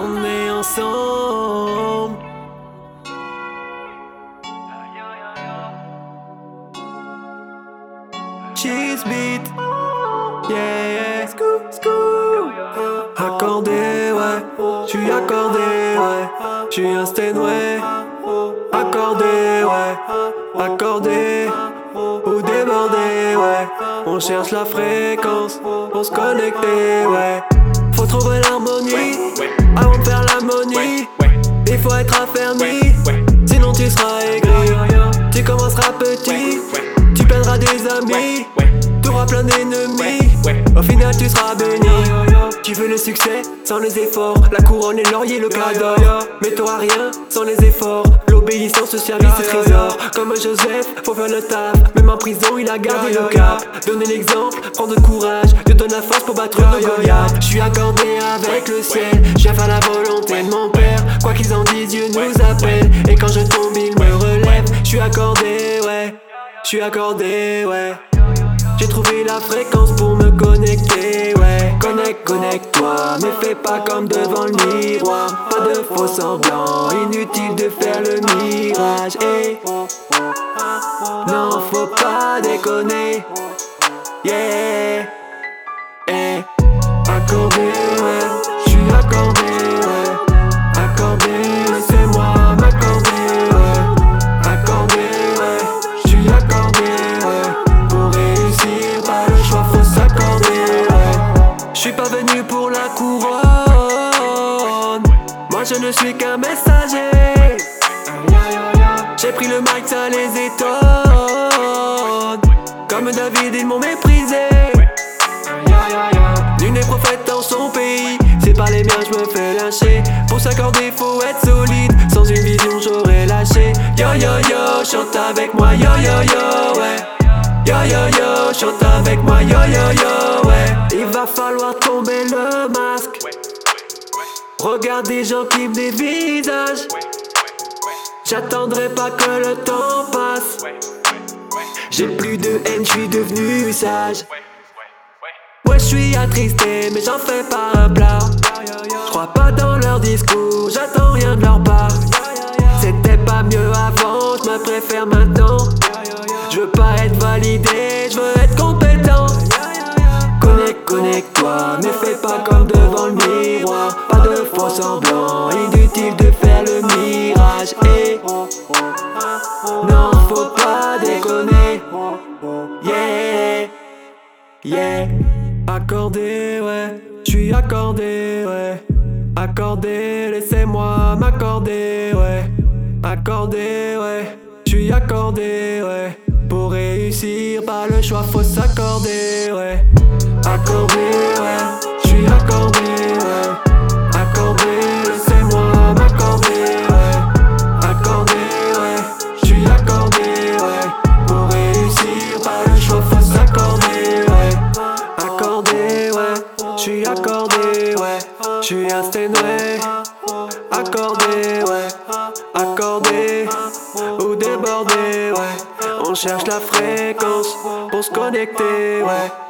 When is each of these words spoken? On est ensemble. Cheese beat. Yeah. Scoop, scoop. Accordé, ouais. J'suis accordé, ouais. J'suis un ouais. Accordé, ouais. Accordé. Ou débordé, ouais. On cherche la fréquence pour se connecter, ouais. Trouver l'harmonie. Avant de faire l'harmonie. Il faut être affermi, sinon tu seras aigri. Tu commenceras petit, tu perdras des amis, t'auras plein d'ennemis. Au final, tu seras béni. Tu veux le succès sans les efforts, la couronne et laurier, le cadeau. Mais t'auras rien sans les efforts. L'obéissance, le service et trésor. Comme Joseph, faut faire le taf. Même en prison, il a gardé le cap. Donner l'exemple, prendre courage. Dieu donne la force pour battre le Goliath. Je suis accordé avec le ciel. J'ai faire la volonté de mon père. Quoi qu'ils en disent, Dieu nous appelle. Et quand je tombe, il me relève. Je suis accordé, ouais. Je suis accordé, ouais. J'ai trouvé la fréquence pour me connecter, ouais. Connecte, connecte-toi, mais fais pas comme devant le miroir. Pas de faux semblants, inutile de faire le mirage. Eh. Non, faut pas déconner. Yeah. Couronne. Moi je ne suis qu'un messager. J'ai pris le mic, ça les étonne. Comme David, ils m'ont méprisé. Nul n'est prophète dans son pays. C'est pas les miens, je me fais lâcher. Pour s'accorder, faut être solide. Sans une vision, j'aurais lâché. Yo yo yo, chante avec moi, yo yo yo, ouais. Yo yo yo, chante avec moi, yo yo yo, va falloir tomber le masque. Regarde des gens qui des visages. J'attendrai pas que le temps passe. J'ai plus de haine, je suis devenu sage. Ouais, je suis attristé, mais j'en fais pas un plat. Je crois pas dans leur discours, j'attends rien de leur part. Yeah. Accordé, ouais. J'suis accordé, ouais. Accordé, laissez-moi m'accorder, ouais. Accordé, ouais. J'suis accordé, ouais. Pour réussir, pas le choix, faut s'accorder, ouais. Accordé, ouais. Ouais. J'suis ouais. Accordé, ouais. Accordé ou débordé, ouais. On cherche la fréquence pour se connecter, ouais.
On 0.00 0.24
est 0.24 0.50
ensemble. 0.50 2.14
Cheese 8.54 9.02
beat. 9.06 9.42
Yeah. 10.48 11.26
Scoop, 11.26 11.62
scoop. 11.70 12.52
Accordé, 13.16 14.12
ouais. 14.12 14.40
J'suis 14.86 15.10
accordé, 15.10 15.58
ouais. 15.58 16.28
J'suis 16.70 16.86
un 16.86 17.04
ouais. 17.04 17.78
Accordé, 18.72 19.64
ouais. 19.64 20.64
Accordé. 20.64 21.48
Ou 21.94 22.42
débordé, 22.42 23.34
ouais. 23.36 23.68
On 24.06 24.20
cherche 24.20 24.52
la 24.52 24.64
fréquence 24.64 25.60
pour 25.92 26.04
se 26.04 26.12
connecter, 26.12 27.06
ouais. 27.06 27.42
Trouver 28.08 28.40
l'harmonie. 28.40 29.18
Avant 29.76 29.98
de 29.98 30.04
faire 30.04 30.22
l'harmonie. 30.22 31.08
Il 31.70 31.78
faut 31.78 31.94
être 31.94 32.22
affermi, 32.22 32.94
sinon 33.46 33.72
tu 33.72 33.88
seras 33.90 34.20
aigri. 34.22 34.72
Tu 35.30 35.44
commenceras 35.44 35.92
petit, 35.92 36.58
tu 37.14 37.24
perdras 37.24 37.58
des 37.58 37.66
amis, 37.66 38.46
t'auras 39.02 39.26
plein 39.26 39.44
d'ennemis. 39.44 40.27
Au 40.76 40.82
final, 40.82 41.16
tu 41.16 41.28
seras 41.28 41.54
béni. 41.54 41.88
Tu 42.62 42.74
veux 42.74 42.88
le 42.88 42.98
succès 42.98 43.42
sans 43.64 43.78
les 43.78 43.98
efforts, 43.98 44.36
la 44.52 44.62
couronne 44.62 44.98
et 44.98 45.04
laurier, 45.10 45.38
le 45.38 45.48
cadeau. 45.48 46.02
Mais 46.42 46.50
t'auras 46.50 46.78
rien 46.78 47.10
sans 47.28 47.44
les 47.44 47.56
efforts. 47.64 48.04
L'obéissance, 48.28 48.92
le 48.92 48.98
service 48.98 49.30
et 49.40 49.42
trésor. 49.42 49.96
Comme 50.14 50.34
Joseph, 50.36 50.86
faut 51.04 51.14
faire 51.14 51.28
le 51.28 51.40
taf. 51.40 51.94
Même 51.94 52.10
en 52.10 52.16
prison, 52.16 52.58
il 52.58 52.68
a 52.68 52.78
gardé 52.78 53.12
le 53.12 53.28
cap. 53.28 53.64
Donner 53.86 54.06
l'exemple, 54.06 54.58
prendre 54.74 55.00
courage. 55.00 55.50
Dieu 55.64 55.74
donne 55.74 55.92
la 55.92 56.02
force 56.02 56.24
pour 56.24 56.34
battre 56.34 56.58
le 56.60 56.86
Goliath. 56.86 57.36
Je 57.40 57.46
suis 57.46 57.60
accordé 57.60 58.18
avec 58.34 58.68
le 58.68 58.82
ciel. 58.82 59.22
J'ai 59.38 59.48
faire 59.48 59.68
la 59.68 59.80
volonté 59.80 60.42
de 60.42 60.50
mon 60.50 60.70
père. 60.70 61.02
Quoi 61.22 61.32
qu'ils 61.32 61.52
en 61.54 61.64
disent, 61.64 61.88
Dieu 61.88 62.04
nous 62.08 62.44
appelle. 62.44 62.90
Et 63.08 63.14
quand 63.14 63.28
je 63.28 63.40
tombe, 63.40 63.76
il 63.76 63.92
me 63.98 64.14
relève. 64.16 64.64
Je 64.82 64.88
suis 64.88 65.00
accordé, 65.00 65.80
ouais. 65.86 66.14
Je 66.64 66.68
suis 66.68 66.80
accordé, 66.80 67.64
ouais. 67.66 67.94
J'ai 68.78 68.88
trouvé 68.88 69.24
la 69.24 69.40
fréquence 69.40 69.90
pour 69.96 70.14
me 70.16 70.30
connecter, 70.30 71.34
ouais. 71.34 71.74
Connecte, 71.80 72.24
connecte-toi, 72.24 73.18
mais 73.20 73.32
fais 73.40 73.54
pas 73.54 73.80
comme 73.80 74.06
devant 74.06 74.44
le 74.44 74.52
miroir. 74.52 75.48
Pas 75.50 75.60
de 75.60 75.74
faux 75.82 76.06
semblants, 76.06 76.88
inutile 77.04 77.54
de 77.56 77.68
faire 77.68 78.00
le 78.00 78.20
mirage. 78.36 79.16
Eh. 79.20 79.58
Non, 81.26 81.60
faut 81.72 81.86
pas 81.88 82.40
déconner. 82.40 83.24
Yeah. 84.24 85.27
Couronne. 102.98 103.32
Moi 105.50 105.62
je 105.64 105.76
ne 105.76 105.92
suis 105.92 106.14
qu'un 106.14 106.36
messager. 106.36 107.56
J'ai 109.16 109.32
pris 109.32 109.46
le 109.46 109.60
mic, 109.60 109.86
ça 109.86 110.08
les 110.08 110.46
étonne. 110.46 110.68
Comme 112.88 113.10
David, 113.12 113.54
ils 113.54 113.66
m'ont 113.66 113.78
méprisé. 113.78 114.48
Nul 116.60 116.72
n'est 116.72 116.80
prophète 116.80 117.24
dans 117.26 117.42
son 117.42 117.70
pays. 117.70 118.18
C'est 118.44 118.56
pas 118.56 118.70
les 118.70 118.82
miens, 118.84 119.02
je 119.06 119.10
me 119.18 119.24
fais 119.26 119.54
lâcher. 119.54 120.02
Pour 120.28 120.40
s'accorder, 120.40 120.92
faut 120.96 121.22
être 121.22 121.40
solide. 121.44 121.92
Sans 122.12 122.24
une 122.24 122.40
vision, 122.40 122.80
j'aurais 122.82 123.26
lâché. 123.26 123.72
Yo 123.96 124.08
yo 124.14 124.38
yo, 124.50 124.84
chante 124.84 125.16
avec 125.16 125.54
moi, 125.54 125.74
yo 125.74 125.90
yo 126.06 126.22
yo, 126.32 126.80
ouais. 126.80 126.98
Yo 127.66 127.76
yo 127.84 128.08
yo, 128.18 128.52
chante 128.52 128.82
avec 128.82 129.22
moi, 129.22 129.42
yo 129.42 129.60
yo 129.74 129.92
yo, 130.02 130.27
va 131.18 131.26
falloir 131.26 131.74
tomber 131.80 132.22
le 132.26 132.68
masque. 132.68 133.18
Regarde 134.60 135.08
des 135.08 135.24
gens 135.24 135.44
qui 135.46 135.68
des 135.68 135.90
visages. 135.90 136.86
J'attendrai 138.24 138.88
pas 138.90 139.10
que 139.10 139.48
le 139.48 139.56
temps 139.64 140.04
passe. 140.12 140.58
J'ai 141.90 142.06
plus 142.06 142.38
de 142.38 142.60
haine, 142.66 142.84
je 142.84 142.90
suis 142.92 143.08
devenu 143.08 143.72
sage. 143.72 144.26
Ouais, 145.66 145.80
je 145.80 145.84
suis 145.84 146.14
attristé, 146.14 146.90
mais 146.92 147.00
j'en 147.00 147.18
fais 147.18 147.42
pas 147.42 147.72
un 147.74 147.88
plat. 147.90 148.20
Je 148.80 149.10
crois 149.10 149.32
pas 149.34 149.50
dans 149.50 149.76
leur 149.78 149.98
discours, 149.98 150.70
j'attends 150.70 151.12
rien 151.14 151.34
de 151.34 151.42
leur 151.42 151.60
part. 151.64 151.88
Yeah. 174.64 175.08
Accordé, 175.66 176.60
ouais. 176.60 177.00
J'suis 177.24 177.52
accordé, 177.52 178.44
ouais. 178.46 178.82
Accordé, 179.36 180.30
laissez-moi 180.32 181.16
m'accorder, 181.18 182.12
ouais. 182.14 182.50
Accordé, 183.02 183.96
ouais. 184.00 184.36
J'suis 184.66 184.92
accordé, 184.92 185.80
ouais. 185.82 186.18
Pour 186.48 186.72
réussir, 186.72 187.62
pas 187.64 187.86
le 187.86 188.02
choix, 188.02 188.22
faut 188.22 188.42
s'accorder, 188.42 189.52
ouais. 189.52 189.84
Accordé, 190.44 190.94
ouais. 191.40 191.77
Ouais. 208.18 208.62
J'suis 208.62 208.86
ouais. 208.86 209.78
Accordé, 210.70 211.62
ouais. 211.68 211.88
Accordé 212.54 213.48
ou 214.20 214.34
débordé, 214.36 215.32
ouais. 215.32 215.88
On 216.06 216.14
cherche 216.14 216.46
la 216.46 216.60
fréquence 216.60 217.48
pour 217.90 218.02
se 218.02 218.10
connecter, 218.10 219.02
ouais. 219.02 219.47